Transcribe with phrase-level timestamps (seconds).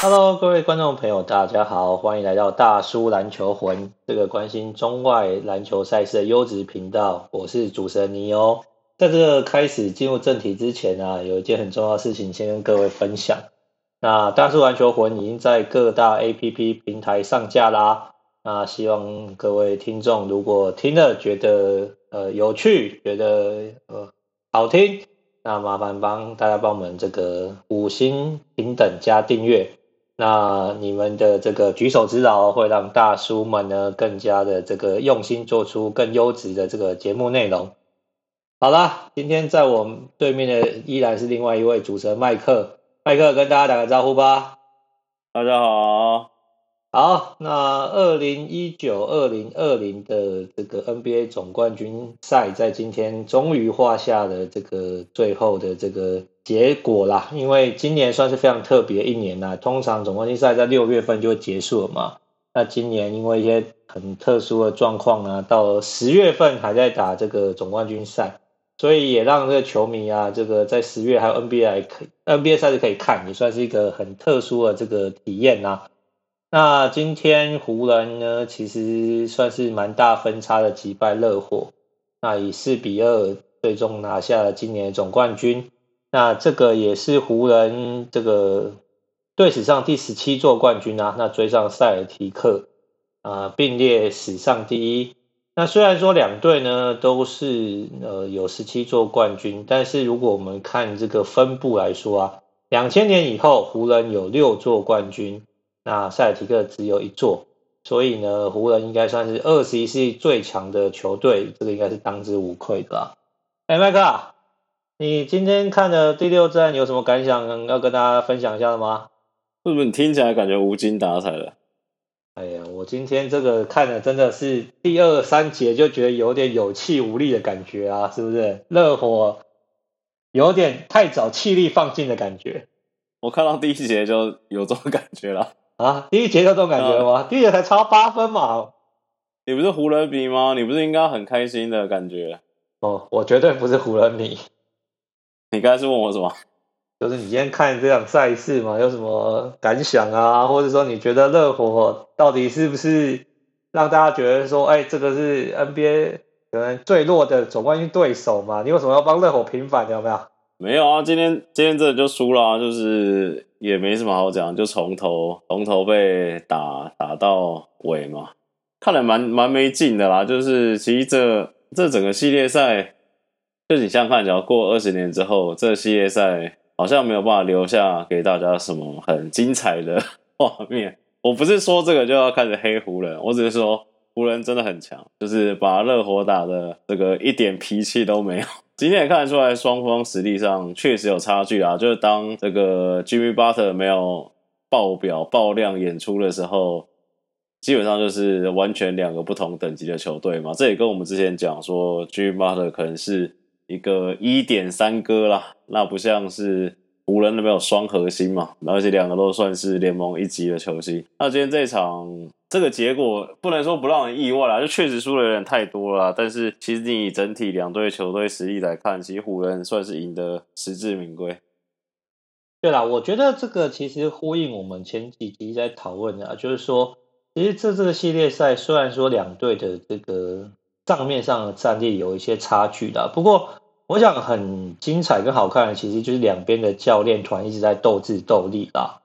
[0.00, 7.26] Hello，各位观众朋友，大家好，欢迎来到大叔篮球魂这个关心中外篮球赛事的优质频道。
[7.32, 8.60] 我是主持人尼欧。
[8.96, 13.38] 在这个开始进入正题之前啊，有一件很重要的事情先跟各位分享。
[14.00, 18.12] 那大叔篮球魂已经在各大 APP 平台上架啦。
[18.44, 24.12] 那希望各位听众如果听了觉得呃有趣，觉得呃
[24.52, 25.02] 好听，
[25.42, 29.72] 那麻烦帮大家帮我们这个五星评等加订阅。
[30.20, 37.70] 那你们的这个举手之劳会让大叔们呢更加的这个用心做出更优质的这个节目内容。
[38.58, 44.58] 好啦，今天在我们对面的依然是另外一位主持人麦克，麦克跟大家打个招呼吧。
[45.32, 46.32] 大家好，
[46.90, 57.28] 好，那二零一九二零二零的这个 NBA 总冠军赛在今天终于画下了这个最后的这个结果啦。
[57.34, 62.16] 因为今年算是非常特别一年啦，通常总冠军赛在六月份就会结束了嘛。
[62.54, 68.40] 那今年因为一些很特殊的状况啊，到十月份还在打这个总冠军赛。
[68.80, 75.82] 所以也让这个球迷啊，这个在十月还有 NBA 可 NBA 赛事可以看，也算是一个很特殊的这个体验呐。
[76.50, 81.72] 那今天湖人呢，其实算是蛮大分差的击败热火，
[82.22, 85.70] 那以四比二最终拿下了今年的总冠军。
[86.10, 88.72] 那这个也是湖人这个
[89.36, 92.68] 队史上第十七座冠军啊，那追上塞尔提克
[93.22, 95.14] 啊，并列史上第一。
[95.54, 105.42] 那虽然说两队呢都是呃有十七座冠军，但是如果我们看这个分布来说啊，两千年以后湖人有六座冠军，
[105.82, 107.46] 那塞尔提克只有一座，
[107.82, 113.14] 所以呢湖人应该算是二十一世纪最强的球队，这个应该是当之无愧的啦。
[113.66, 113.98] 哎，麦克，
[115.00, 119.10] 你今天看的第六战有什么感想要跟大家分享一下的吗？
[119.64, 121.52] 是不是你听起来感觉无精打采的？
[122.34, 128.64] 哎呀，我今天这个看的真的是第二三节就觉得有点有气无力的感觉啊，是不是？
[128.66, 129.38] 热火
[130.32, 132.66] 有点太早气力放尽的感觉。
[133.20, 136.08] 我看到第一节就有这种感觉了啊！
[136.10, 137.22] 第一节就这种感觉吗？
[137.22, 138.70] 嗯、第一节才差八分嘛。
[139.46, 140.54] 你不是湖人迷吗？
[140.54, 142.40] 你不是应该很开心的感觉？
[142.80, 144.36] 哦，我绝对不是湖人迷。
[145.52, 146.32] 你刚才是问我什么？
[147.00, 150.46] 就是你今天看这场赛事嘛，有什么感想啊？
[150.46, 153.24] 或者说你觉得热火到底是不是
[153.70, 156.18] 让大家觉得说，哎，这个是 NBA
[156.50, 158.62] 可能最弱的总冠军对手嘛？
[158.64, 159.88] 你为什么要帮热火平反？
[159.88, 160.18] 有没有？
[160.58, 168.30] 没有啊，今天今天这就输了啊，就是也没什么好讲，就从头从头被打打到尾嘛，
[168.80, 170.24] 看来蛮蛮没劲的啦。
[170.24, 172.94] 就是其实这这整个系列赛，
[173.68, 176.54] 就你想看，只要过二十年之后，这系列赛。
[176.80, 180.00] 好像没有办法留下给大家什么很精彩的
[180.38, 180.96] 画面。
[181.22, 183.84] 我不是说这个就要开始黑湖人，我只是说
[184.14, 188.44] 湖人真的很强，就是把热火打的这个一点脾气都没有。
[188.76, 191.76] 今天也看得出来，双方实力上确实有差距啊。
[191.76, 194.30] 就是当这个 Jimmy Butler 没有
[194.70, 196.86] 爆表爆量演出的时候，
[197.60, 200.52] 基本上就是完全两个不同等级的球队嘛。
[200.54, 203.34] 这也跟我们之前讲说，Jimmy Butler 可能是。
[203.68, 206.74] 一个一点三哥啦，那不像是
[207.06, 211.04] 湖人那边有双核心嘛，而且两个都算是联盟一级的球星。
[211.18, 216.14] 那今天这场这个结果不能说不让人意外啦，就确实输的有点太多了。
[216.16, 221.36] 但是其实你以整体两队球队实力来看，其实湖人算是赢得实至名归。
[222.62, 226.96] 对啦，我觉得这个其实呼应我们前几集在讨论的，就是说，
[227.34, 230.52] 其实这这个系列赛虽然说两队的这个。
[230.88, 233.50] 账面上的战力有一些差距的，不过
[233.86, 239.02] 我想很精彩跟好看的，其实就是两边的教练团一直在斗智斗力啦。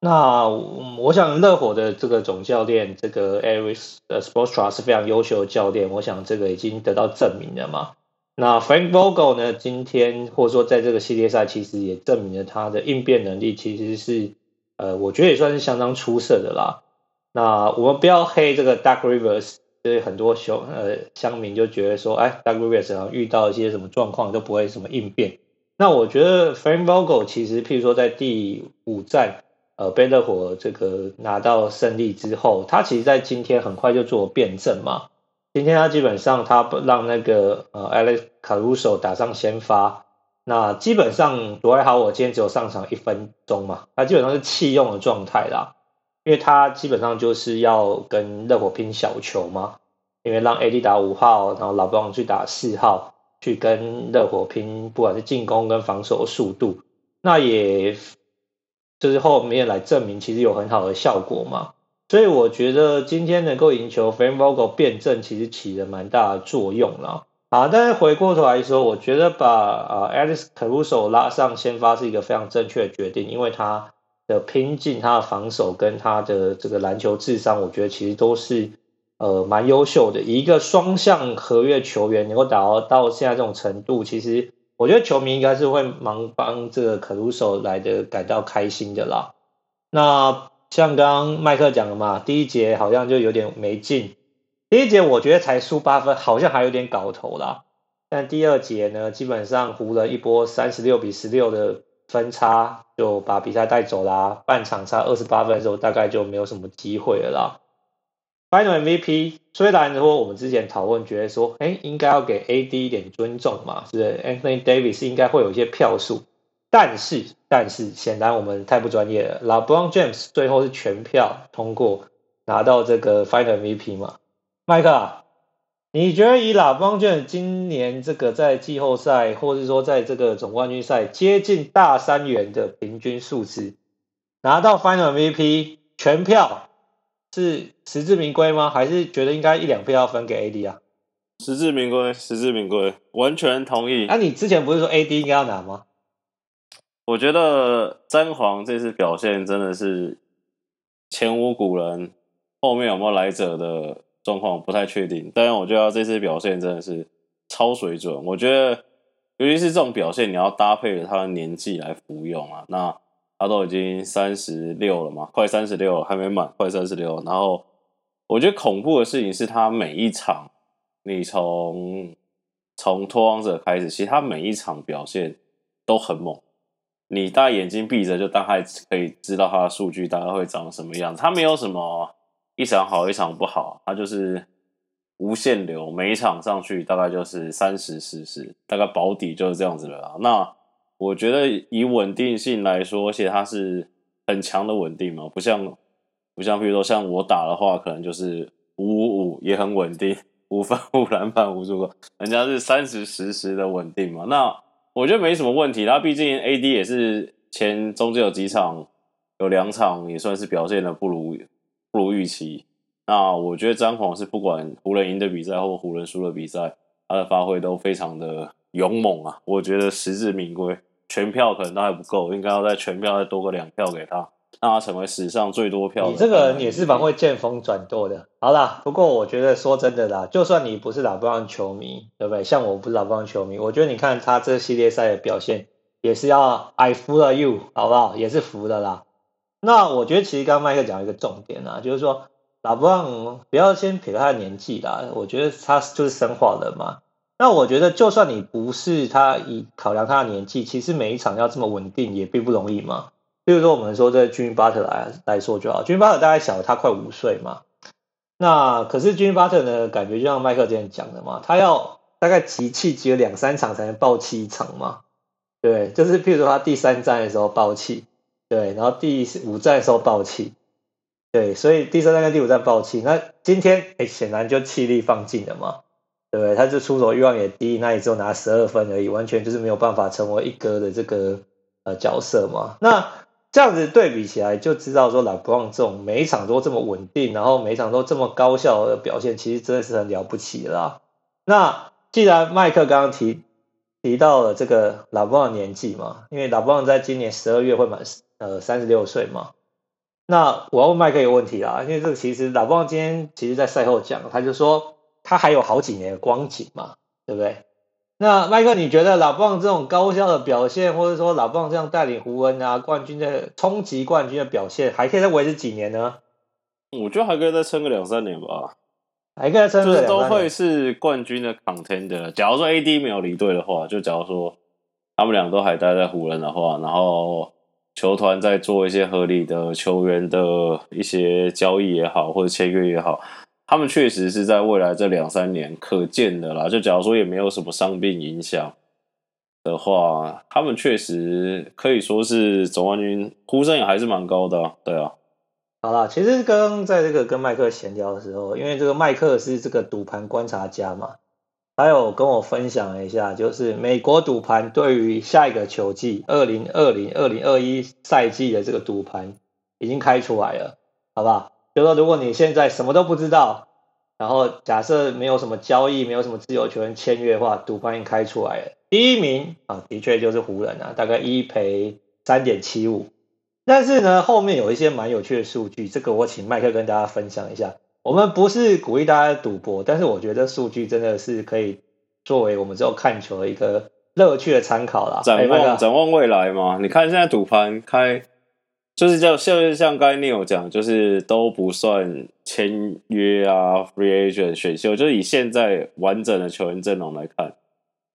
[0.00, 7.90] 那我想热火的这个总教练这个 Erik Spoelstra 是非常优秀的教练，我想这个已经得到证明了嘛。
[8.34, 14.30] 那 Frank Vogel 呢，今天或者说在这个系列赛，其实也证明了他的应变能力其实是
[14.78, 16.80] 呃，我觉得也算是相当出色的啦。
[17.32, 19.56] 那我们不要黑这个 Doc Rivers。
[19.86, 25.38] 所以很多乡呃乡民就觉得说，哎，Doug Rivers 好像遇到一些什么状况都不会什么应变。
[25.78, 29.44] 那我觉得 Frank Vogel 其实，譬如说在第五战，
[29.76, 35.02] 呃，贝勒火这个拿到胜利之后，他其实在今天很快就做辩证嘛。
[35.54, 40.04] 今天他基本上他不让那个呃 Alex Caruso 打上先发，
[40.42, 45.75] 那基本上 dwight howard 今天只有上场一分钟嘛，他基本上是弃用的状态啦。
[46.26, 49.76] 因为他基本上就是要跟热火拼小球嘛，
[50.24, 56.80] 因为让 AD 打五号，然后老布朗去打四号，去跟热火拼，不管是进攻跟防守速度，
[57.22, 57.96] 那也
[58.98, 61.74] 就是后面来证明其实有很好的效果嘛。
[62.08, 67.26] 所以我觉得今天能够赢球，Frank Vogel 变阵其实起了蛮大的作用了。
[67.50, 73.92] 啊，但是回过头来说，我觉得把啊 Alex Caruso 拉上先发是一个非常正确的决定，因为他
[74.26, 78.70] 的拼劲、他的防守跟他的这个篮球智商，我觉得其实都是
[79.18, 80.20] 呃蛮优秀的。
[80.20, 89.34] 一个双向合约球员能够打到到现在这种程度，其实我觉得球迷应该是会蛮帮这个 Caruso 来的感到开心的啦。
[89.90, 90.50] 那。
[90.68, 94.16] 像刚刚麦克讲的嘛，第一节好像就有点没劲。
[94.68, 97.62] 第一节我觉得才输八分，好像还有点搞头啦。
[98.08, 104.42] 但第二节呢，基本上湖人一波三十六比十六的分差，就把比赛带走啦。
[104.46, 107.60] 半场差二十八分的时候，大概就没有什么机会了啦。
[108.48, 116.22] Final MVP 虽然说我们之前讨论觉得说，哎，应该要给 AD 一点尊重嘛，是是？Anthony Davis 应该会有一些票数。
[116.68, 119.40] 但是，但是，显然我们太不专业了。
[119.42, 122.06] LeBron James 最后是全票通过
[122.44, 124.16] 拿到这个 Final MVP 嘛？
[124.64, 125.24] 麦克，
[125.96, 133.72] 你觉得以 LeBron James 今年这个在季后赛，或者说在这个总冠军赛接近大三元的平均数值，
[134.42, 136.68] 拿到 Final MVP 全票
[137.34, 138.68] 是实至名归吗？
[138.68, 140.80] 还是觉得应该一两票要分给 AD 啊？
[141.42, 144.04] 实至名归，实至名归，完全同意。
[144.04, 145.84] 那、啊、你之前不是说 AD 应该要拿吗？
[147.06, 150.18] 我觉得詹皇这次表现真的是
[151.08, 152.10] 前无古人，
[152.60, 155.30] 后面有没有来者的状况不太确定。
[155.32, 157.06] 但是我觉得这次表现真的是
[157.48, 158.24] 超水准。
[158.24, 158.84] 我觉得，
[159.36, 162.64] 尤其是这种表现，你要搭配着他的年纪来服用啊。
[162.66, 162.92] 那
[163.38, 167.22] 他都已经三十六了嘛，快三十六了，还没满，快三十六。
[167.24, 167.64] 然后
[168.26, 170.50] 我觉得恐怖的事情是他每一场，
[171.04, 172.16] 你从
[172.76, 175.36] 从脱光者开始，其实他每一场表现
[175.84, 176.40] 都很猛。
[177.08, 181.22] 你大眼睛闭着就大概可以知道他的数据大概会长什么样子。
[181.22, 182.15] 他没有什么
[182.56, 184.46] 一场好一场不好，他就是
[185.18, 190.16] 无限流，每一场上去大概就是三十、四十，大概保底就是这样子的啦。
[190.20, 190.52] 那
[190.98, 193.88] 我觉得以稳定性来说，而且他是
[194.26, 195.76] 很强的稳定嘛，不像
[196.34, 200.16] 不像比如说像我打的话，可能就是五五五也很稳定，
[200.48, 204.56] 五分五篮板五助攻，人家是三十十十的稳定嘛，那。
[204.96, 208.86] 我觉得没什么问题，他毕竟 AD 也是前中间有几场，
[209.38, 211.36] 有两场也算是表现的不如
[211.90, 212.64] 不如预期。
[213.06, 216.76] 那我觉得詹皇是不管湖人赢的比赛或湖人输的比赛，
[217.08, 219.38] 他的发挥都非常的勇猛啊！
[219.44, 220.78] 我觉得实至名归，
[221.08, 224.28] 全票可能都还不够，应该要在全票再多个两票给他。
[224.58, 226.08] 让他成为史上最多票。
[226.08, 228.26] 你这个人也是蛮会见风转舵的。
[228.40, 232.42] 好啦，不过我觉得说真的啦，就算你不是老布朗球迷，对不对？
[232.42, 235.66] 像我不是老布朗球迷，我觉得你看他这系列赛的表现，
[236.00, 238.16] 也是要 I 服了 you，好不好？
[238.16, 239.04] 也是服的啦。
[239.66, 242.28] 那我觉得其实刚刚麦克讲一个重点啊，就是说
[242.62, 246.98] 老布朗不要先撇开他的年纪啦，我觉得他就是生化人嘛。
[247.36, 253.08] 那我觉得就算你不是他以考量他的年纪，其实每一场要这么稳定也并不容易嘛。
[253.44, 257.62] 比如说，我们说这 Jimmy Butler 来来说就好军巴特大概小他快五岁嘛。
[258.38, 265.00] 那可是军巴特呢，感觉就像麦克之前讲的嘛，他要大概集气集了两三场才能爆气一场嘛。
[265.60, 268.04] 对，就是譬如说他第三站的时候爆气，
[268.48, 270.52] 对，然后第五战时候爆气，
[271.32, 273.00] 对，所以第三战跟第五战爆气。
[273.00, 275.80] 那今天哎，显然就气力放尽了嘛，
[276.30, 276.54] 对不对？
[276.54, 281.40] 他就出手欲望也低，那也只拿十二分而已，完全就是没有办法成为一哥的这个
[281.82, 282.76] 呃角色嘛。
[282.80, 283.08] 那
[283.50, 291.00] 这样子对比起来，就知道说拉布旺这种每一场都这么稳定，然后每一场都这么高效的表现，其实真的是很了不起的啦。
[291.44, 293.42] 那既然麦克刚刚提
[294.02, 298.02] 提到了这个拉布旺年纪嘛，因为拉布旺在今年十二月会满
[298.38, 299.50] 呃三十六岁嘛，
[300.26, 306.94] 那我要问麦克一个问题啦，因为这个其实 LeBron 今天其实在赛后讲，他就说他还有好几年的光景嘛，
[307.26, 307.64] 对不对？
[308.18, 316.16] 那麦克，你觉得老布朗这种高效的表现，或者说老布朗这样带领湖人啊冠军的冲击冠军的表现，还可以再维持几年呢？
[316.92, 318.76] 我觉得还可以再撑个两三年吧，
[319.34, 320.08] 还可以再撑个两三年。
[320.08, 322.32] 就是都会是冠军的 contender。
[322.32, 324.56] 假如说 AD 没有离队的话，就假如说
[325.14, 327.52] 他们俩都还待在湖人的话，然后
[327.96, 330.38] 球团在做一些合理的球员的
[330.90, 333.20] 一些交易也好，或者签约也好。
[333.66, 338.74] 他们确实是在未来这两三年可见的啦，就假如说也没有什么伤病影响
[339.64, 345.14] 的话，他们确实可以说是总冠军呼声也还是蛮高的啊，对啊。
[345.82, 351.16] 好啦，其实刚刚在这个跟麦克闲聊的时候，因为这个麦克是这个赌盘观察家嘛，
[351.76, 359.34] 还有跟我分享一下，就是美国赌盘对于下一个球季二零二零二零二一赛季的这个赌盘
[359.78, 360.78] 已经开出来了，
[361.14, 361.52] 好不好？
[361.74, 363.68] 就说如果你现在什么都不知道，
[364.16, 368.72] 然后假设没有什么交易，没有什么自由球员签约的话，赌盘已经开出来了。
[368.88, 373.08] 第一名啊，的确就是湖人啊，大概一赔三点七五。
[373.66, 377.74] 但是呢，后面有一些蛮有趣的数据，这个我请麦克跟大家分享一下。
[378.06, 381.80] 我们不是鼓励大家赌博，但是我觉得数据真的是可以
[382.24, 385.20] 作为我们之后看球的一个乐趣的参考啦。
[385.24, 388.22] 展望展望未来嘛，你看现在赌盘开，
[388.94, 397.54] 就是叫像像刚才你有讲，就是都不算签约啊，free agent 选秀，就是以现在完整的球员阵容来看，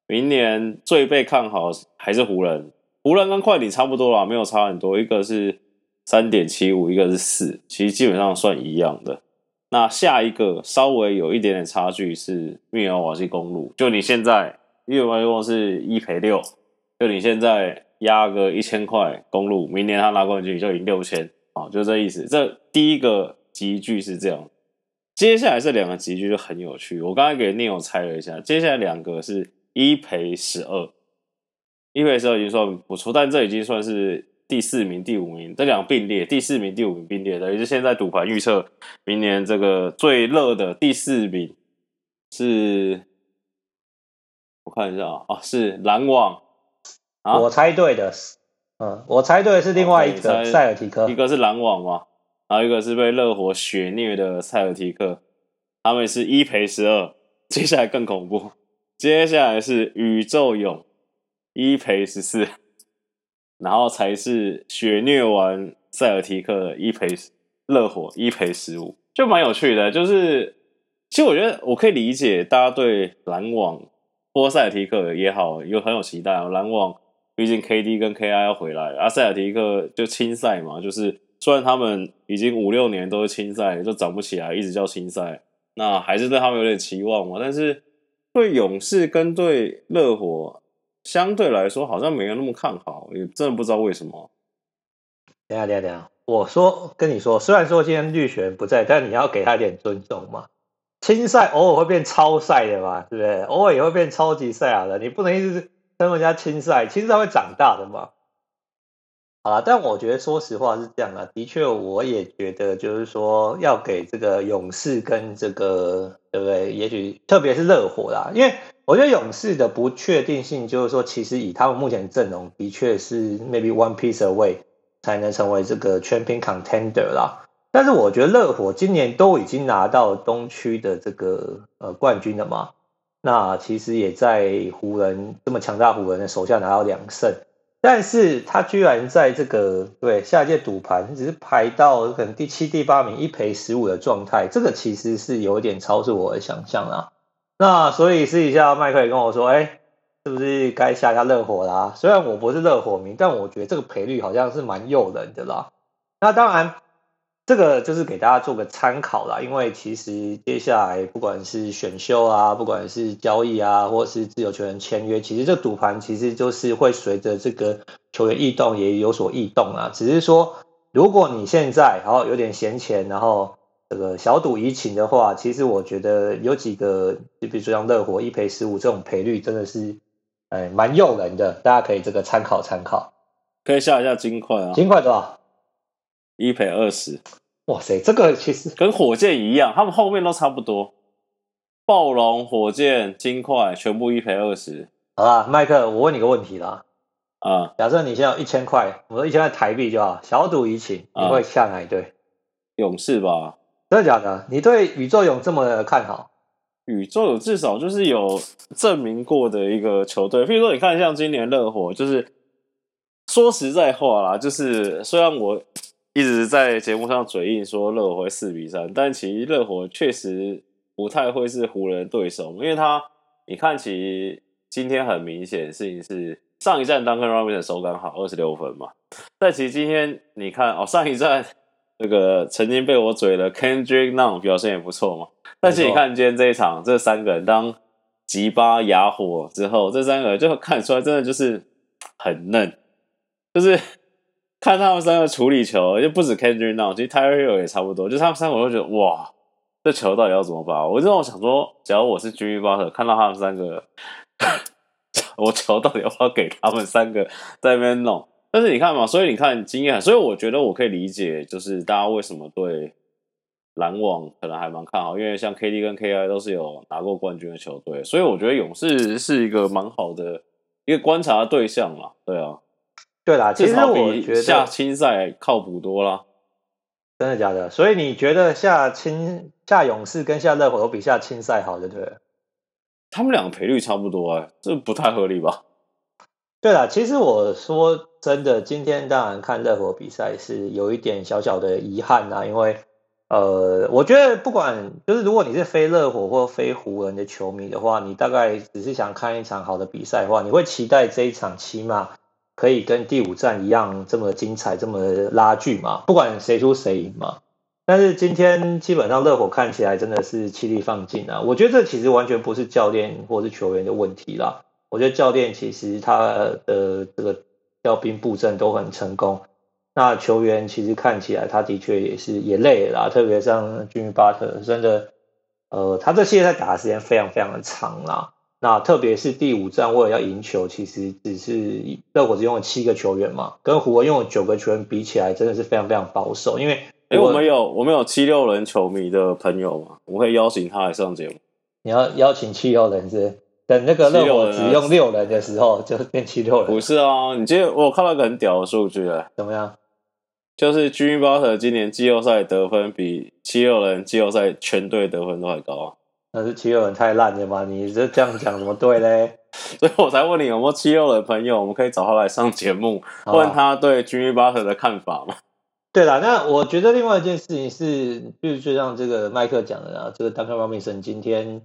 [0.08, 2.72] 明年最被看好还是湖人。
[3.04, 5.60] 湖人跟快艇差不多啦，没有差很多，一个是
[6.06, 9.20] 三点七五，一个是四，其实基本上算一样的。
[9.72, 16.42] 那下一个稍微有一点点差距是密尔瓦基公路，就你现在密尔瓦基公路是一赔六，
[17.00, 22.28] 就你现在压个一千块公路，明年他拿冠军就赢六千，啊，就这意思。
[22.28, 24.50] 这第一个集聚是这样，
[25.16, 27.02] 接下来这两个集聚就很有趣。
[27.02, 30.90] 我刚才给 Neo 猜了一下，接下来两个是一赔十二。
[31.94, 38.66] 一赔十二已经算不错，但这已经算是第四名、第五名这两并列，第四名、第五名并列的，也是现在赌盘预测
[39.06, 41.56] 明年这个最热的第四名
[42.32, 43.06] 是，
[44.66, 46.42] 我看一下啊，是篮网。
[47.22, 48.12] 啊，我猜对的，
[48.80, 52.08] 嗯，我猜对的是另外一个塞尔提克，一个是篮网嘛，
[52.50, 55.22] 然后一个是被热火血虐的塞尔提克，
[55.82, 57.16] 他们是一赔十二，
[57.48, 58.52] 接下来更恐怖，
[58.98, 60.84] 接下来是宇宙勇。
[61.54, 62.48] 一赔十四，
[63.64, 67.08] 然后才是血虐完塞尔提克一赔
[67.68, 69.92] 热火一赔十五，就蛮有趣的。
[69.92, 70.56] 就是
[71.10, 73.84] 其实我觉得我可以理解大家对篮网
[74.34, 76.50] 或塞尔提克也好有很有期待哦。
[76.50, 76.96] 篮网
[77.36, 85.42] 毕竟 KD 跟 KI 要回来，而、啊、塞尔提克就青赛嘛，就是虽然他们已经五六年都是青赛，就涨不起来，一直叫青赛，
[85.76, 87.38] 那还是对他们有点期望嘛。
[87.40, 87.84] 但是
[88.34, 90.61] 对勇士跟对热火。
[91.04, 94.30] 相对来说，好像没有那么看好，也真的不知道为什么。
[95.48, 100.46] 等下，等下，等下，我说跟你说，虽然说今天绿璇不在，但你要给他一点尊重嘛。
[101.02, 103.42] 青赛偶尔会变超赛的嘛，对不对？
[103.44, 108.10] 偶尔也会变超级赛亚的，你不能一直跟人家青赛，青赛会长大的嘛。
[109.44, 116.72] 好啦，但我觉得说实话是这样的，的确，我也觉得就是说要给这个勇士跟这个，对不对？
[116.74, 118.54] 也许特别是热火啦，因为。
[118.86, 124.58] 我觉得勇士的不确定性就是说，其实以他们目前阵容，的确是 maybe one piece away
[125.02, 127.46] 才能成为这个 champion contender 啦。
[127.72, 132.72] 但是我觉得热火今年都已经拿到东区的这个呃冠军了嘛，
[133.22, 137.36] 那其实也在湖人这么强大湖人的手下拿到两胜，
[137.80, 147.11] 但是他居然在这个对下一届赌盘只是排到可能第七、第八名，一赔十五的状态，这个其实是有点超出我的想象啦。
[147.62, 149.82] 那所以私底下麦克也跟我说，哎、
[150.26, 151.94] 是不是该下下热火啦？
[151.96, 155.70] 虽然我不是热火迷，但我觉得这个赔率好像是蛮诱人的啦。
[156.20, 156.74] 那当然，
[157.46, 159.42] 这个就是给大家做个参考啦。
[159.42, 169.92] 因为其实接下来不管是选秀啊，不管是交易啊，或是自由球员签约，其实这赌盘其实就是会随着这个球员异动也有所异动啊。
[169.94, 170.56] 只是说，
[170.92, 173.58] 如果你现在然后有点闲钱，然后
[173.92, 179.98] 这个小赌怡情的话，其实我觉得有几个，就比如说像热火一赔十五这种赔率，真的是，
[180.48, 183.12] 哎，蛮诱人的，大家可以这个参考参考。
[183.66, 185.42] 可以下一下金块啊，金块多少？
[186.38, 187.20] 一赔二十。
[187.66, 190.94] 哇塞，这个其实跟火箭一样，他们后面都差不多。
[191.86, 194.88] 暴龙、火箭、金块全部一赔二十。
[195.18, 196.86] 好啦，麦克，我问你个问题啦。
[197.40, 202.02] 啊，假设你现在有一千块，我说一千块台币就好，小赌怡情，你会下哪一队？
[202.02, 202.08] 啊，
[202.78, 203.58] 勇士吧。
[203.92, 204.48] 真的假的？
[204.50, 206.32] 你对宇宙勇这么的看好？
[206.86, 208.40] 宇宙勇至少就是有
[208.74, 210.46] 证明过的一个球队。
[210.46, 212.26] 譬如说，你看像今年热火，就是
[213.28, 215.62] 说实在话啦，就是虽然我
[216.14, 220.64] 一直在节目上嘴硬说热火会四比三，但其实热火确实
[220.96, 223.04] 不太会是湖人对手，因为他
[223.46, 228.88] 你看，其实今天很明显事情是上一站 Duncan Robinson 手感好，二十六分嘛。
[229.38, 231.46] 但其实今天你看哦，上一站。
[232.02, 235.28] 这个曾经被我嘴的 Kendrick Nunn 表现也不错嘛，
[235.60, 237.76] 但是你看今天这一场，这三个人当
[238.26, 241.64] 吉巴哑火之后，这三个人就看出来真的就是
[242.18, 242.76] 很嫩，
[243.54, 243.80] 就是
[244.60, 249.30] 看他们三个处理球，就不止 Kendrick Nunn，其实 Tyler Herro 也差不多，就他们三个我都觉得哇，
[249.84, 250.88] 这球到底要怎么发？
[250.88, 253.84] 我这种想说，假如我是 Jimmy Butler，看到他们三个，
[255.38, 257.26] 我球到底要不要给他们三个
[257.60, 258.28] 在那边弄？
[258.52, 262.94] 但是你看嘛，所以你看经验，所以我觉得我可以理解，就是大家为什么对
[263.76, 270.44] 篮网可能还蛮看好，因为像 KD 跟 KI 都是有拿过冠军的球队，所以我觉得勇士是一个蛮好的
[270.84, 272.12] 一个观察的对象嘛。
[272.26, 272.60] 对啊，
[273.24, 276.24] 对啦，其实我觉得下青赛靠谱多啦。
[277.18, 277.70] 真的假的？
[277.70, 282.14] 所以你觉得下青下勇士跟下热火都比下青赛好，对不对？
[283.10, 285.64] 他们两个赔率差不多哎，这不太合理吧？
[286.60, 292.78] 对啦，其实我说真的，今天当然看热火比赛是有一点小小的遗憾啊，因为
[293.28, 302.10] 呃，我觉得不管就是如果你是非热火或非湖人的球迷的话，你大概只是想看一场好的比赛的话，你会期待这一场起码。
[302.54, 305.00] 可以跟第五战一样这么精彩，这么
[305.32, 306.04] 拉锯嘛？
[306.06, 307.40] 不管谁输谁赢嘛。
[307.86, 311.42] 但是今天基本上热火看起来真的是气力放尽啊！
[311.42, 314.62] 我觉得这其实完全不是教练或是球员的问题啦。
[314.90, 316.20] 我觉得教练其实他
[316.68, 317.42] 的这个
[317.84, 319.42] 调兵布阵都很成功。
[319.94, 325.10] 那球员其实看起来他的确也是也累了啦，特别像 Jimmy Butler，真的，
[325.70, 328.34] 呃，他这现在打的时间非常非常的长啦。
[328.62, 331.82] 那特别是第五站，为了要赢球，其实只是
[332.14, 336.58] 热火只用了七个球员嘛，跟湖人用了九个球员比起来，真的是非常非常保守。
[336.58, 336.76] 因为，
[337.10, 341.36] 哎、欸，我们有我们有七六人球迷的朋友嘛，我会邀请他来上节目。
[341.82, 343.40] 你要邀请七六人是？
[343.72, 346.66] 等那个热火只用六人的时候， 就变七六人。
[346.68, 349.74] 不是哦，你今天我看到一个很屌的数据了，怎么样？
[350.58, 355.94] 就是 Jimmy Butler 今年季后赛得分比七六人季后赛全队得分都还高啊。
[356.34, 357.64] 那是七六人太烂了吗？
[357.64, 359.38] 你这这样讲怎么对嘞？
[359.80, 365.36] 所以我才问你有没有七六人的朋友，我们可以找他来上节目，问他对 Jimmy Butler 的看法嘛？
[365.94, 371.62] 对啦，那我觉得另外一件事情是，就是就像这个麦克讲的啊，这个 Duncan Robinson 今天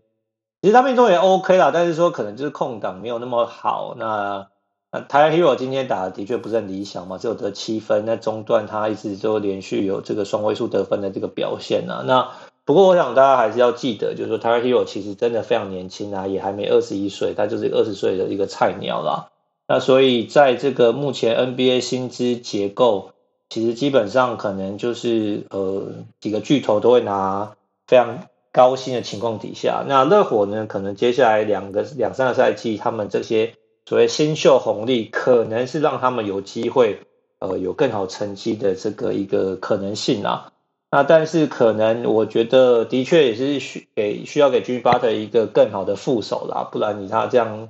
[0.62, 3.94] 其实他命中也 OK 啦，但是说可能就是空档没有那么好。
[3.98, 4.48] 那
[4.90, 8.04] 那 Tyler Hero 今天打的的确不是很理想嘛，只有得七分。
[8.04, 12.28] 那中段他一直就连续有这个双位数得分的这个表现啊，那。
[12.66, 19.28] 不过，我想大家还是要记得，就是说，Tyler Hero 其实真的非常年轻啊，也还没二十一岁，他就是二十岁的一个菜鸟啦。
[19.68, 23.12] 那所以，在这个目前 NBA 薪资结构，
[23.48, 25.84] 其实基本上可能就是呃
[26.20, 27.52] 几个巨头都会拿
[27.86, 28.24] 非常
[28.56, 33.52] 高薪的情况底下，那热火呢，可能接下来两个两三个赛季，他们这些
[33.84, 37.00] 所谓新秀红利，可能是让他们有机会
[37.38, 40.52] 呃有更好成绩的这个一个可能性啊。
[40.90, 47.68] 那但是可能我觉得的确也是需给需要给 Jimmy Butler 一个更好的副手啦，不然你他这样，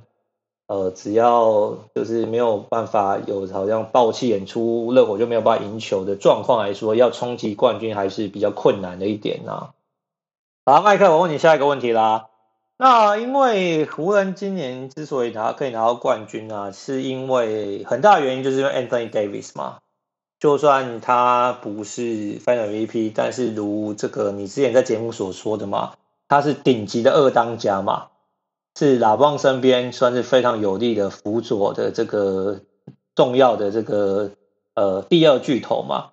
[0.67, 9.71] 呃，只要就是没有办法有好像爆气演出，热火就没有办法赢球的状况来说，要冲击冠军还是比较困难的一点呐。
[10.69, 12.27] 好，麦克，我问你下一个问题啦。
[12.77, 19.77] 那因为湖人今年之所以拿可以拿到冠军啊，是因为很大原因就是因为 Anthony Davis 嘛。
[20.41, 22.01] 就算他不是
[22.39, 25.93] Final VP，但是如这个你之前在节目所说的嘛，
[26.27, 28.07] 他是顶级的二当家嘛，
[28.77, 32.59] 是拉布朗身边算是非常有力的辅佐的这个
[33.15, 34.31] 重要的这个
[34.75, 36.09] 呃第二巨头嘛。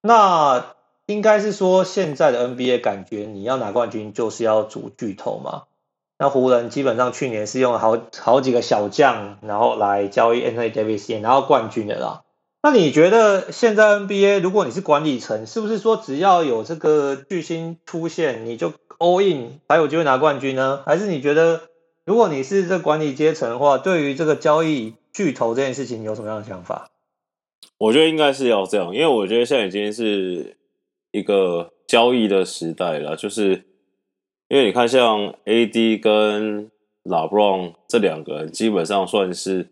[0.00, 0.64] 那
[1.06, 5.64] 应该是说现在的 NBA 感觉你要拿冠军就是要组巨头嘛。
[6.18, 12.22] 那湖人基本上去年是用了好好几个小将，然后来交易 Anthony Davis，也拿到冠军的啦。
[12.62, 20.84] 那你觉得现在 NBA，如果你是管理层，是不是说只要有这个巨星出现，你就 all in 才有机会拿冠军呢？
[20.86, 21.62] 还是你觉得，
[22.04, 26.90] 如果你是这管理阶层的话，对于这个交易巨头这件事情，你有什么样的想法？
[27.78, 30.56] 我觉得应该是要这样，因为我觉得现在已经是
[31.12, 33.64] 一个交易的时代了，就是
[34.48, 36.70] 因为你看，像 AD 跟
[37.04, 39.68] LeBron 这两个人，基本上算是。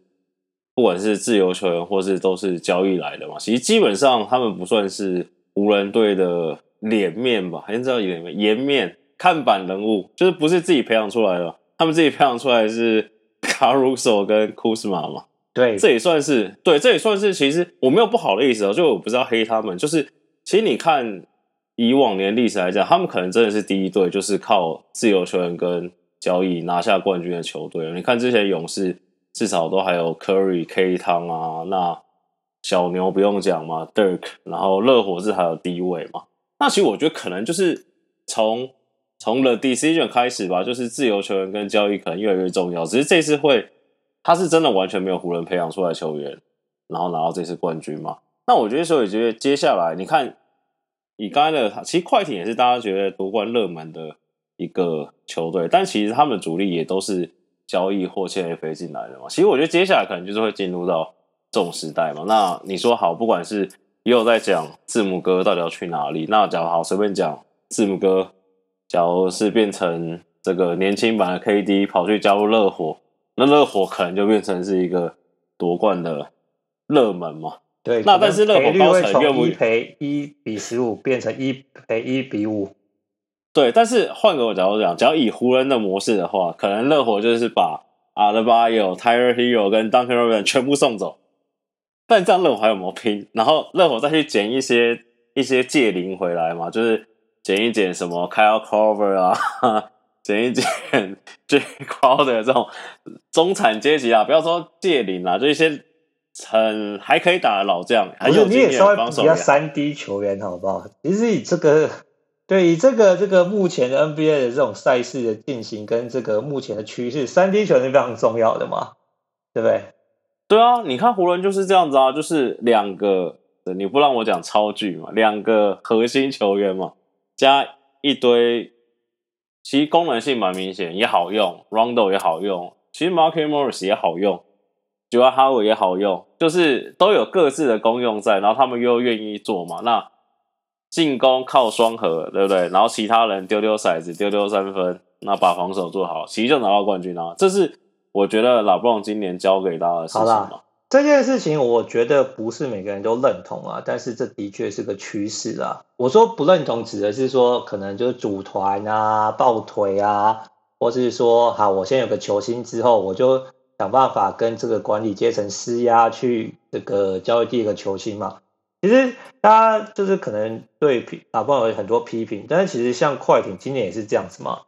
[0.72, 7.62] 不管是自由球员，或是都是交易来的嘛，其实基本上他们不算是湖人队的脸面吧？
[7.66, 13.10] 还是叫脸面、颜面、看板人物，就是不是自己培养出来的，他们自己培养出来的是
[13.42, 15.24] Caruso 跟 Kuzma 嘛？
[15.52, 17.34] 对，这也算是对，这也算是。
[17.34, 20.04] 其实我没有不好的意思啊，就我不知道黑他们，就是
[20.44, 21.26] 其实你看
[21.82, 27.90] 以往年历史来讲，他们可能真的是第一队，就是靠自由球员跟交易拿下冠军的球队。
[27.92, 28.98] 你看之前勇士。
[29.32, 31.96] 至少都还有 Curry、K 汤啊，那
[32.62, 36.24] 小牛不用讲嘛，Dirk，然后热火是还有低位嘛。
[36.58, 37.86] 那其实我觉得可能就是
[38.26, 38.70] 从
[39.20, 42.84] 从 The Decision 开始吧，就是自由球员跟交易可能越来越重要。
[42.84, 43.68] 只是这次会，
[44.24, 46.36] 他是真的完全没有湖人培养出来球员，
[46.88, 48.18] 然后拿到这次冠军嘛。
[48.48, 50.36] 那我觉得所以觉得接下来你看，
[51.20, 54.16] 以刚才的，其实快艇也是大家觉得夺冠热门的
[54.56, 57.30] 一个球队，但其实他们的主力也都是
[57.66, 59.26] 交易或签 FA 进来的嘛。
[59.28, 61.12] 其实我觉得接下来可能就是会进入到
[61.50, 62.24] 这种时代嘛。
[62.26, 63.68] 那你说好，不管是
[64.04, 68.32] 也有在讲字母哥到底要去哪里，那假如好随便讲字母哥，
[68.88, 72.96] 假如是变成这个年轻版的 KD 跑去加入热火，
[73.34, 75.16] 那热火可能就变成是一个
[75.58, 76.30] 夺冠的
[76.86, 77.58] 热门嘛。
[77.82, 82.76] 对，那但是热火高层愿不赔一比十五变成一赔一比五？
[83.54, 91.20] 对，但是换个角度讲，只要以湖人的模式的话，可能热火就是把阿德巴约、Tyler Herro 跟 Duncan Robinson 全部送走。
[92.06, 93.28] 但这样热火还有没有拼？
[93.32, 95.00] 然后热火再去捡一些
[95.34, 97.06] 一些借灵回来嘛，就是
[97.42, 99.34] 捡一捡什么 Kyle Corver 啊，
[100.22, 100.64] 捡一捡
[101.48, 102.68] Jae Crowder 这种
[103.32, 105.84] 中产阶级啊，不要说借灵啊，就一些。
[106.48, 110.86] 很还可以打的老将，还有你也稍微比较三 D 球员，好不好？
[111.02, 111.90] 其实以这个，
[112.46, 118.92] 对以这个这个目前的 NBA 的这种赛事的进行，跟这个目前的趋势，三 D 球员是非常重要的嘛，
[119.52, 119.82] 对不对？
[120.48, 123.38] 对啊，你看湖人就是这样子啊，就是两个，
[123.76, 126.94] 你不让我讲超巨嘛，两个核心球员嘛，
[127.36, 127.66] 加
[128.00, 128.72] 一堆，
[129.62, 134.42] 其实功能性蛮明显，也好用，Rondo 也好用，其实 Markieff Morris 也好用。
[135.10, 139.80] 主要哈维也好用，就是都有各自的功用在，然后他们又愿意做嘛。
[139.82, 140.08] 那
[140.88, 142.68] 进攻靠双核，对不对？
[142.68, 147.34] 然后其他人丢丢骰子，丢丢三分，那把防守做好，其实就拿到冠军啊。
[147.36, 147.80] 这是
[148.12, 150.60] 我觉得老布朗今年教给大家的事情嘛。
[150.88, 155.84] 这件事情我觉得不是每个人都认同啊，但是这的确是个趋势啦。
[155.96, 160.44] 我说不认同，指的是说可能就是组团啊、抱腿啊，
[160.78, 163.42] 或是说好，我先有个球星之后我就。
[163.80, 168.40] 想办法跟这个管理阶层施压，去这个交易第一个球星嘛。
[168.82, 174.60] 其实大家就是可能对老布朗有很多批评，但是其实像快艇今年也是这样子嘛，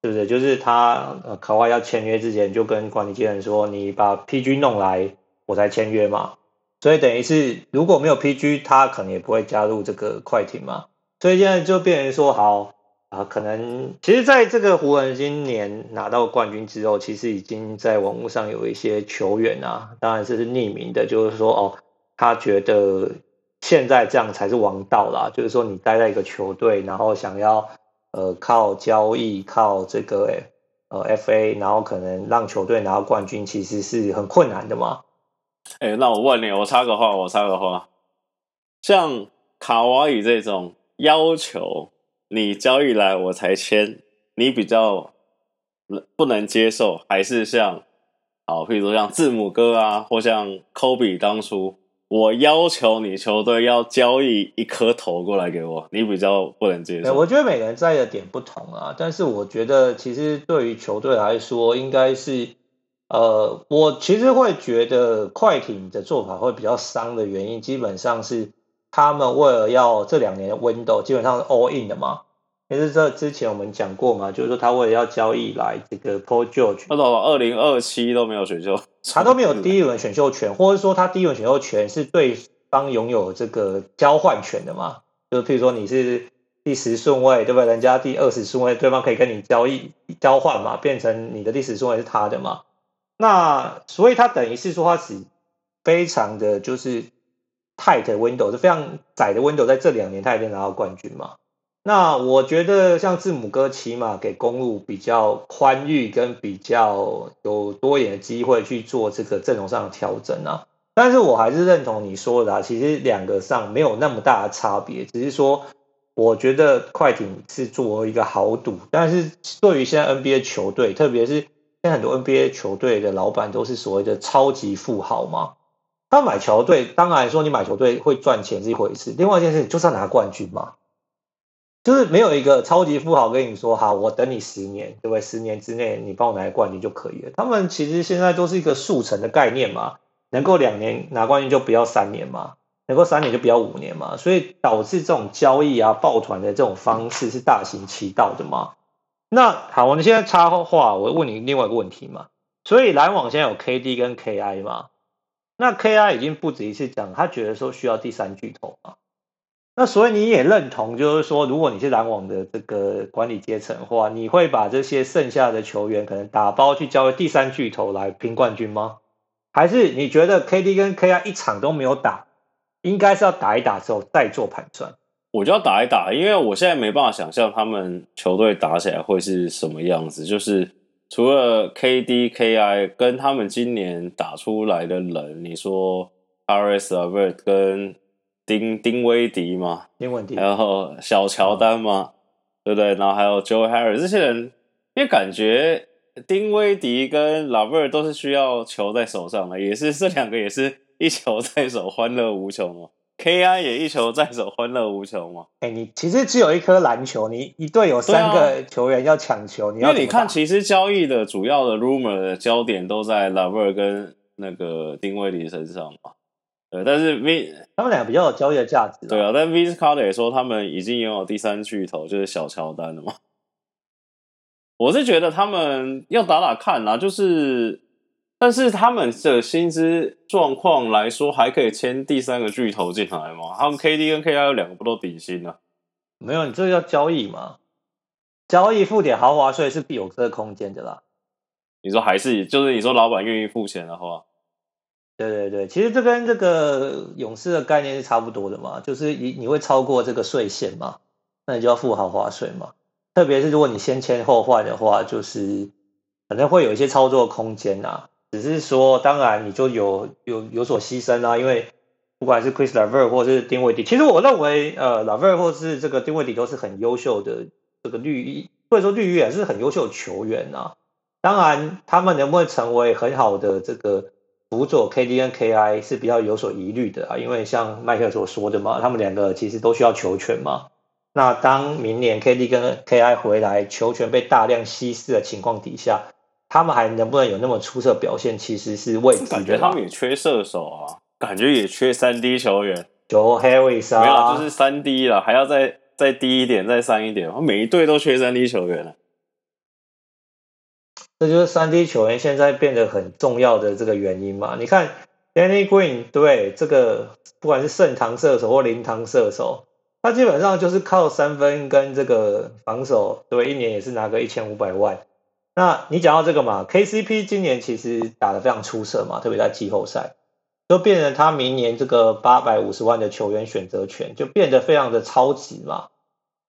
[0.00, 0.28] 对不对？
[0.28, 6.34] 就是他呃，卡哇要签约之前就跟管理阶层说，你把 PG 弄来，我才签约嘛。
[6.80, 10.84] 所以等于是如果没有 PG，他可能也不会加入这个快艇嘛。
[11.18, 12.74] 所以现在就变成说好。
[13.12, 21.76] 啊，可能其实，在这个湖人今年拿到冠军之后，其实已经在网络上有一些球员啊，当然这是匿名的，就是说哦，
[22.16, 23.10] 他觉得
[23.60, 27.68] 现在这样才是王道啦，就是说你待在一个球队，然后想要
[28.12, 30.44] 呃靠交易，靠这个
[30.88, 35.02] 呃 FA，然后可能让球队拿到冠军，其实是很困难的嘛。
[35.80, 37.90] 哎、那我问你，我插个话，我插个话，
[38.80, 39.26] 像
[39.58, 41.91] 卡哇伊这种要求。
[42.34, 44.00] 你交易来我才签，
[44.36, 45.12] 你比较
[46.16, 47.82] 不能接受，还是像，
[48.46, 51.76] 好，譬如说像字母哥啊，或像科比当初，
[52.08, 57.12] 我要求你球队要交易一颗头过来给我，你比较不能接受。
[57.12, 62.48] 我觉得每个人在意的点不同啊，但是我觉得其实对于球队来说，应该是，
[63.10, 68.52] 呃，我其实会觉得快艇的做法会比较伤的原因，基本上是。
[68.92, 72.20] 他们为了要这两年的 window，基本上是 all in 的嘛。
[72.68, 78.80] 也是这之前我们讲过嘛，就是说他为了要交易来这个 Paul George，他到二零二七都没有选秀，
[79.12, 82.38] 他都没有第一轮选秀权，或者说他第一轮选秀权是对
[82.70, 84.98] 方拥有这个交换权的嘛。
[85.30, 86.28] 就是譬如说你是
[86.64, 87.66] 第十顺位，对不对？
[87.66, 92.62] 人家第二十顺位，对方可以跟你交易交换嘛，变成你的第十顺位是他的嘛。
[93.18, 95.24] 那所以他等于是说他只
[95.84, 97.04] 非常的就是。
[97.82, 101.32] Tight window 是非常窄的 window，在这两年他已经拿到冠军嘛。
[101.82, 110.68] 那我觉得像字母哥起码给公路比较宽裕跟比较有多一点的机会去做这个阵容上的调整啊。
[110.94, 115.64] 但是我还是认同你说的啊，其实两个上没有那么大的差别，只是说
[116.14, 121.48] 我觉得快艇是作为一个豪赌，但是对于现在 NBA 球队，特别是现
[121.82, 125.54] 在很多 NBA 球队的老板都是所谓的超级富豪嘛。
[126.12, 130.74] 他买球队，当然说你买球队会赚钱是一回事，另外一件事就是要拿冠军嘛。
[131.82, 135.22] 就是没有一个超级富豪跟你说，好，我等你十年，对不对？
[135.22, 137.30] 十年之内你帮我拿冠军就可以了。
[137.34, 139.94] 他们其实现在都是一个速成的概念嘛，
[140.28, 148.74] 能够两年拿冠军就不要三年嘛，能够三年就不要五年嘛，所以导致这种交易啊、抱团的这种方式是大行其道的嘛。
[149.30, 152.26] 那好，我们现在插话，我问你另外一个问题嘛。
[152.64, 154.88] 所以篮网现在有 KD 跟 KI 嘛？
[155.56, 158.94] 那 KI 已经不止一次讲，他觉得说需要第三巨头嘛。
[159.74, 168.98] 那所以你也认同，就是说，如果你是篮网的这个管理阶层的话，你会把这些剩下的球员可能打包去交给第三巨头来拼冠军吗？
[169.50, 172.26] 还是你觉得 KD 跟 KI 一场都没有打，
[172.82, 174.94] 应该是要打一打之后再做盘算？
[175.30, 180.24] 我就要打一打，因为我现在没办法想象他们球队打起来会是什么样子。
[180.26, 180.70] 就是
[181.14, 186.10] 除了 KD、KI 跟他们今年打出来的人，你说
[186.46, 187.94] Caris LeVert 跟
[188.46, 192.16] 丁丁威迪嘛，丁威迪，然后小乔丹嘛，嗯、
[192.64, 192.94] 对不对？
[192.94, 194.52] 然后还有 Joe Harris 这些人，
[194.94, 195.86] 因为感觉
[196.26, 202.90] 丁威迪跟 LeVert 都是需要球在手上的，也是这两个也是一球在手，欢乐无穷
[203.24, 203.30] 嘛。
[203.30, 205.46] KI 也一球在手，欢乐无穷嘛。
[205.60, 216.12] 哎、欸，你其实只有一颗篮球，你一队有三个球员要抢球，啊、你要因为你看，其实交易的主要的 rumor 的焦点都在 LeVert 跟那个丁威迪身上嘛。
[216.70, 219.06] 对，但是 V 他们俩比较有交易的价值。
[219.06, 223.12] 对啊，但 Vince Carter 也说他们已经拥有第三巨头，就是小乔丹了嘛。
[224.78, 227.82] 我是觉得他们要打打看啊，就是，
[228.42, 233.54] 但是他们的薪资状况来说，还可以签第三个巨头进来吗？
[233.56, 235.60] 他们 KD 跟 KI 有两个不都底薪啊？
[236.18, 237.58] 没有，你这个叫交易嘛？
[238.48, 241.04] 交易付点豪华税是必有这个空间的啦。
[241.82, 244.24] 你说还是就是你说老板愿意付钱的话？
[245.16, 250.98] 对对对，其实这跟这个勇士的概念是差不多的嘛，就是你你会超过这个税线嘛，
[251.46, 252.72] 那你就要付豪华税嘛。
[253.14, 255.70] 特别是如果你先签后换的话，就是
[256.26, 258.08] 反正会有一些操作空间啊。
[258.32, 261.66] 只是说，当然你就有有有所牺牲啊，因为
[262.18, 267.46] 不管是 Chris LaVer 或是丁威迪，其实我认为呃 LaVer 或是这个丁威迪都是很优秀的
[267.84, 270.74] 这个绿衣，或者说绿衣也是很优秀的球员啊。
[271.20, 274.06] 当然，他们能不能成为很好的这个？
[274.50, 280.66] 辅佐 KD 跟 KI 是比较有所疑虑的啊，因为像麦克所说的嘛，他们两个其实都需要球权嘛。
[281.14, 286.02] 那当明年 KD 跟 KI 回来，球权被大量稀释的情况底下，
[286.52, 289.26] 他们还能不能有那么出色表现，其实是未知的。
[289.30, 292.86] 感觉他们也缺射手啊，感觉也缺三 D 球员。
[293.08, 297.32] Joe Harris 啊，没有，就是三 D 了，还要再再低一点，再三一点。
[297.42, 298.96] 每一队都缺三 D 球员了。
[301.18, 304.56] 这就是三 D 球员现在变得很重要的这个原因嘛？
[304.60, 304.90] 你看
[305.32, 309.64] Danny Green 对这个不管是圣堂射手或灵堂射手，
[310.02, 314.98] 他基本上就是靠三分跟这个防守，对，一年也是拿个一千五百万。
[315.54, 320.14] 那你讲到这个嘛，KCP 今年其实打得非常出色嘛，特别在季后赛，
[320.68, 325.88] 就变成他明年这个八百五十万的球员选择权就变得非常的超值嘛。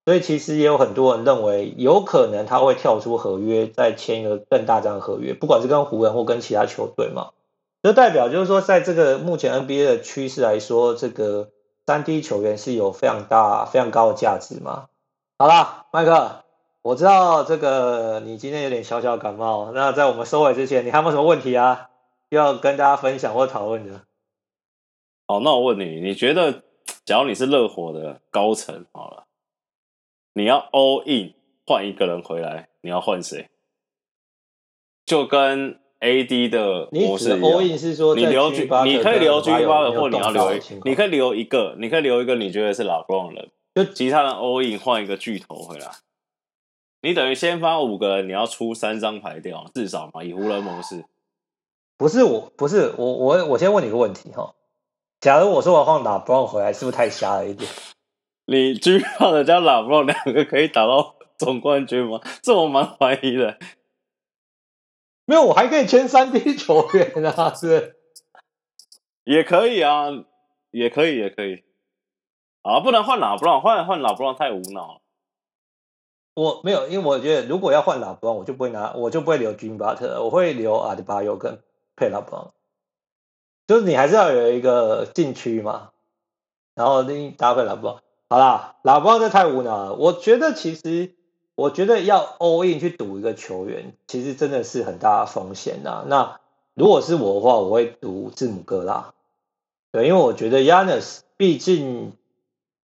[0.05, 7.29] 所以其实也有很多人认为，有可能他会跳出合约，再签一个更大张的合约，不管是跟湖人或跟其他球队嘛。
[7.81, 11.49] 这代表就是说，在这个目前 NBA 的趋势来说，这个
[11.85, 14.87] 三 D 球员是有非常大、非常高的价值嘛。
[15.37, 16.42] 好啦，麦克，
[16.83, 21.89] 我知道这个你今天有点小小感冒，那在我们收尾之前，你还有没有什么问题啊？
[22.27, 24.01] 要跟大家分享或讨论的？
[25.25, 26.63] 好，那我问你，你觉得，
[27.05, 29.23] 假如你是热火的高层，好了。
[30.33, 33.49] 你要 all in 换一个人回来，你要换谁？
[35.05, 37.39] 就跟 AD 的模式一样。
[37.39, 38.65] 你 all in 是说你留你
[38.97, 40.51] 可以留 Jimmy Butler 或你要留，
[40.83, 45.89] 你可以留一个，你可以留一个你觉得是 LeBron 的人，就其他人 all in 换一个巨头回来。
[47.03, 51.03] 你等于先发五个人，你要出三张牌掉，至少嘛，以湖人模式。
[51.97, 54.55] 不是我，不是我，我我先问你个问题哈。
[55.19, 57.69] 假如我说我换 LeBron 回来，是不是太瞎了一点？
[58.47, 62.21] 你 Jimmy Butler 加 LeBron 两个可以打到总冠军吗？
[62.41, 63.59] 这我蛮怀疑的。
[65.25, 67.97] 没有，我还可以签三 D 球员啊，是？
[69.25, 70.07] 也可以啊，
[70.71, 71.65] 也可以，也可以。
[72.61, 75.01] 啊，不能换 LeBron，换换 LeBron 太无脑了。
[76.35, 81.59] 我没有，因为我觉得如果要换 LeBron，我就不会拿，我就不会留 Jim Butler，我会留 Adebayo 跟
[81.95, 82.49] 配 LeBron。
[83.67, 85.91] 就是你还是要有一个禁区嘛，
[86.75, 87.99] 然后另搭配 LeBron。
[88.29, 89.93] 好啦，老布朗这太无脑了。
[89.93, 91.13] 我觉得其实，
[91.53, 96.03] 我觉得要 all in 去赌一个球员，其实真的是很大的风险呐。
[96.07, 96.39] 那
[96.73, 99.13] 如果是我的话，我会赌字母哥啦。
[99.91, 102.13] 对，因为我觉得 Giannis 毕竟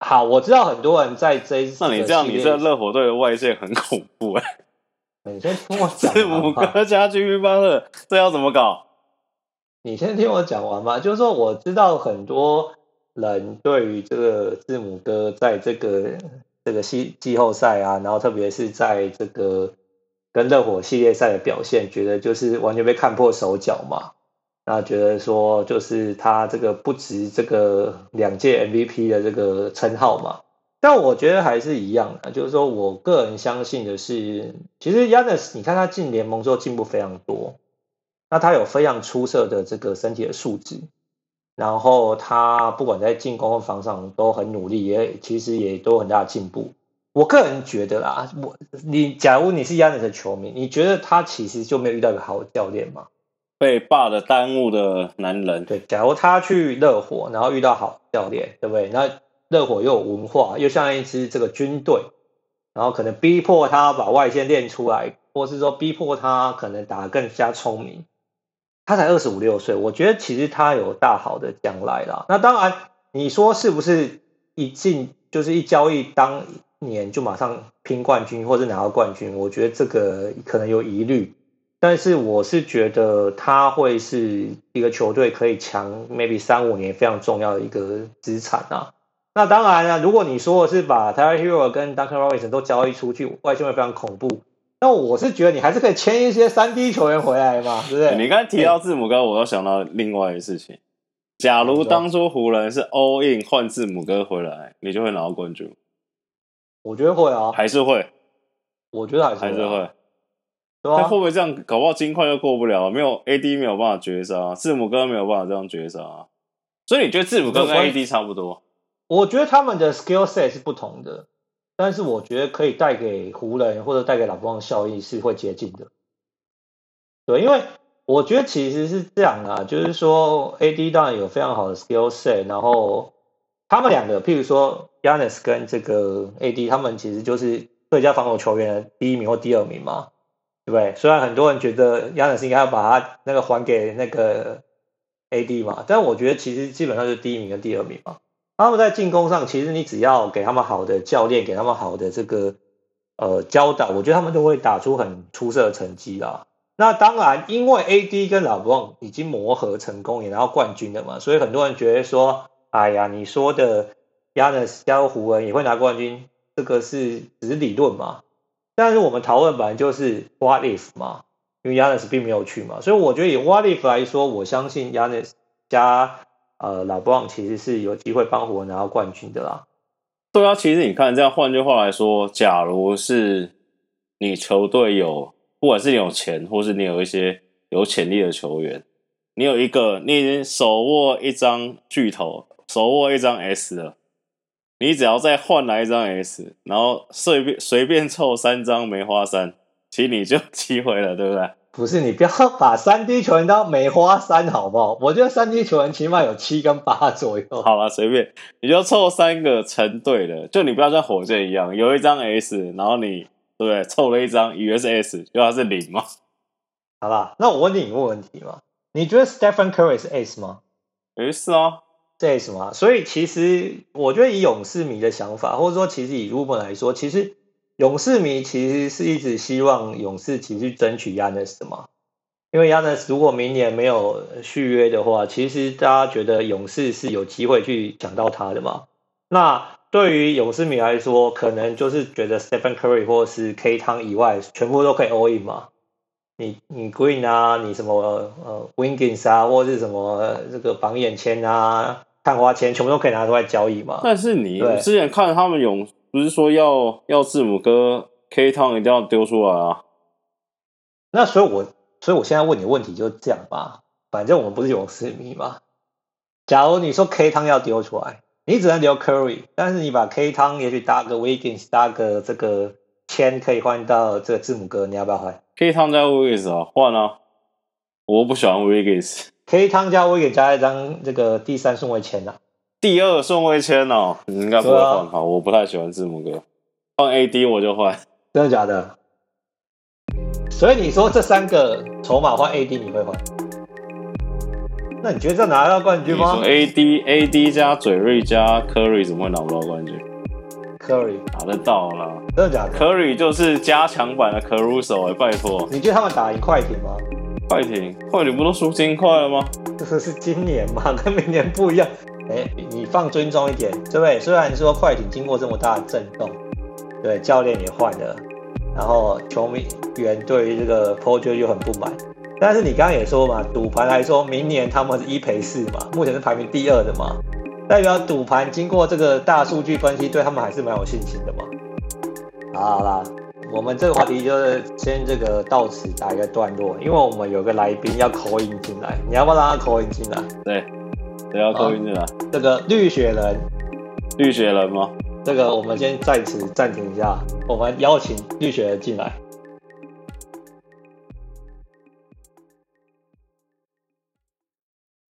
[0.06, 1.74] 好，我知道很多人在这一。
[1.80, 4.64] 那你这样，你这热火队的外线很恐怖哎、欸。
[5.32, 6.12] 你先听我讲。
[6.12, 8.84] 字母哥加 Jimmy Butler，这要怎么搞？
[9.82, 10.98] 你先听我讲完嘛。
[10.98, 12.74] 就是说，我知道很多。
[13.14, 16.18] 人对于这个字母哥在这个
[16.64, 19.74] 这个季季后赛啊，然后特别是在这个
[20.32, 24.10] 跟热火系列赛的表现，觉得就是完全被看破手脚嘛。
[24.66, 30.40] 那觉得说就是他这个不值这个两届 MVP 的这个称号嘛。
[30.80, 37.54] 但我觉得还是一样的，就是说我个人相信的是，其实 Yanis，你看他进联盟之后进步非常多，
[38.28, 40.80] 那他有非常出色的这个身体的素质。
[41.56, 46.72] 然后他不管在进攻和防守都很努力，也其实也都很大的进步。
[47.12, 53.06] 我个人觉得啦，我你假如你是 Yanis 的球迷，你觉得他其实就没有遇到一个好教练吗？
[53.58, 55.64] 被爸的耽误的男人。
[55.64, 58.90] 对，假如他去热火，然后遇到好教练，对不对？
[58.92, 59.10] 那
[59.48, 62.02] 热火又有文化，又像一支这个军队，
[62.74, 68.04] 然后可能逼迫他把外线练出来，或是说逼迫他可能打得更加聪明。
[68.86, 72.26] 他才二十五六岁，我觉得其实他有大好的将来啦。
[72.28, 72.74] 那当然，
[73.12, 74.20] 你说是不是
[74.54, 76.44] 一进就是一交易当
[76.80, 79.38] 年就马上拼冠军或者拿到冠军？
[79.38, 81.34] 我觉得这个可能有疑虑。
[81.86, 88.94] 但是我是觉得他会是一个球队可以强 maybe 三五年非常重要的一个资产啊。
[89.34, 94.40] 那当然了，如果你说的是把 Tyler Herro 跟 Duncan Robinson 都交易出去，外线会非常恐怖。
[94.80, 98.16] 那我是觉得你还是可以签一些三 D 球员回来嘛，对不对？
[98.16, 100.78] 你刚才提到字母哥，我又想到另外一个事情。
[101.36, 105.76] 假如当初湖人是 all in 换字母哥回来，你就会拿到冠军。
[106.82, 108.06] 我觉得会啊，还是会。
[108.90, 109.90] 我觉得还是还是会。
[110.84, 111.64] 对会不会这样？
[111.64, 116.28] 搞不好金块又过不了，没有 AD 没有办法绝杀，字母哥没有办法这样绝杀。
[116.86, 118.62] 所以你觉得字母哥跟 AD 差不多？
[119.08, 121.26] 我觉得他们的 skill set 是不同的。
[121.76, 125.88] 但是我觉得可以带给湖人或者带给老布的效益是会接近的，
[127.26, 127.62] 对，因为
[128.04, 133.14] 我觉得其实是这样啊，就是说 AD 当然有非常好的 skill set，然后
[133.68, 140.10] 他们两个，譬如说 Giannis 跟这个 AD，他们其实就是最佳防守球员的第一名或第二名嘛，
[140.64, 140.94] 对不对？
[140.96, 144.62] 虽然很多人觉得 Giannis 应该要把他那个还给那个
[145.30, 148.16] AD 嘛，但我觉得其实基本上是第一名跟第二名嘛。
[148.56, 152.54] 他们在进攻上，其实你只要给他们好的教练，给他们好的这个
[153.16, 156.46] 呃教导，我觉得他们都会打出很出色的成绩啦。
[156.76, 163.88] 那当然，因为 AD 跟老布朗已经磨合成功，也拿到冠军了嘛，所以很多人觉得说，哎呀，你说的
[164.34, 168.22] Giannis 加入湖人也会拿冠军，这个是只是理论嘛。
[168.74, 171.24] 但是我们讨论本来就是 What if 嘛，
[171.62, 175.32] 因为 Yanis 并没有去嘛，所以我觉得以 What if 来说，我相信 Yanis
[175.68, 176.20] 加。
[176.56, 179.66] 呃，老布朗其实是有机会帮湖人拿到冠军的啦。
[180.32, 183.50] 对啊，其实你看这样，换句话来说，假如是
[184.18, 188.84] 你球队有，不管是你有钱，或是你有一些有潜力的球员，
[189.34, 193.96] 你有一个，你已经手握一张巨头，手握一张 S 了，
[194.84, 199.54] 你只要再换来一张 S，然后随便随便凑三张梅花三，
[199.90, 201.50] 其实你就有机会了，对不对？
[201.72, 204.98] 不是，你不要把三 D 球员当梅花三好不好？
[205.00, 207.46] 我觉得三 D 球员起码有七跟八左右。
[207.62, 213.82] 好了，随便，你就凑三个成对的，就你不要像火箭一样，有一张 S，然后你对不对？
[213.84, 216.04] 凑了一张以为是 S，就它是零嘛。
[217.00, 218.60] 好吧，那我问你一个问题嘛，
[218.92, 220.60] 你觉得 Stephen Curry 是 S 吗？
[221.16, 221.80] 诶，是啊，
[222.20, 222.72] 是 S 吗？
[222.72, 227.36] 所以其实我觉得以勇士迷的想法，或者说其实以卢本来说，其实。
[227.76, 231.86] 勇士迷其实是一直希望勇士其实争取 Giannis 的嘛，
[232.52, 238.84] 因为 Giannis 如果明年没有续约的话，其实大家觉得勇士是有机会去抢到他的嘛。
[239.28, 245.70] 那对于勇士迷来说，可能就是觉得 Stephen Curry 或是 K 汤以外，全部都可以 all in 嘛。
[246.36, 247.94] 你你 Green 啊，你什么
[248.44, 254.00] 呃 Wingins 啊，或者是什么这个榜眼签啊、探花签，全部都可以拿出来交易嘛。
[254.02, 255.86] 但是你之前看他们勇。
[256.14, 259.82] 不是说要要字母哥 K 汤一定要丢出来啊？
[261.10, 261.66] 那所以我，我
[262.00, 263.80] 所以我现在问你的问题就是这样吧。
[264.12, 265.56] 反正我们不是勇士迷嘛。
[266.46, 272.74] 假如你说 K 汤要丢出来，你只能留 Curry，但是你把 K 汤也许搭个 Wiggins，搭个这个
[273.14, 277.18] 签可以换到这个字母哥，你要不要换？K 汤加 Wiggins 啊，换啊！
[278.06, 279.28] 我不喜欢 Wiggins。
[279.70, 282.34] 汤加 Wiggins 加一张这个第三顺位签啊。
[282.80, 285.06] 第二顺位签哦，你应该不会换。
[285.08, 286.42] 吧，我不太喜欢字母哥，
[286.96, 287.96] 换 AD 我就换。
[288.32, 288.96] 真的假的？
[290.50, 293.16] 所以你说这三个筹码换 AD 你会换？
[295.04, 299.94] 那你觉得这拿得到冠军吗？AD AD 加嘴瑞加 Curry 怎么会拿不到冠军
[300.86, 302.10] ？Curry 打得到啦。
[302.36, 305.68] 真的假的？Curry 就是加强版的 Caruso 哎，拜托。
[305.70, 306.96] 你觉得他们打赢快艇吗？
[307.48, 309.44] 快艇快艇不都输金块了吗？
[309.76, 311.86] 这是今年嘛， 跟明年不一样。
[312.30, 314.18] 哎，你放尊重一点，对不对？
[314.18, 316.30] 虽然说快艇经过这么大的震动，
[317.02, 318.16] 对，教练也换了，
[318.74, 319.66] 然后球迷
[319.98, 321.92] 员对于这个 Paul George 就很不满，
[322.40, 327.14] 但是你刚刚也说嘛，赌盘来说，明年他们是一赔四嘛，目前是排名第二的嘛，
[327.68, 331.44] 代表赌盘经过这个大数据分析，对他们还是蛮有信心的嘛。
[332.54, 333.02] 好啦，
[333.52, 340.22] 我们这个话题就是先这个到此打一个段落，因为我们有个来宾要 call in 进来，你要不要让他 call in 进来？
[340.44, 340.64] 对。
[341.32, 342.06] 谁要口音进来？
[342.30, 343.36] 这个绿雪人，
[344.18, 344.88] 绿雪人吗？
[345.24, 349.12] 这个我们先在此暂停一下，我们邀请绿雪人进来。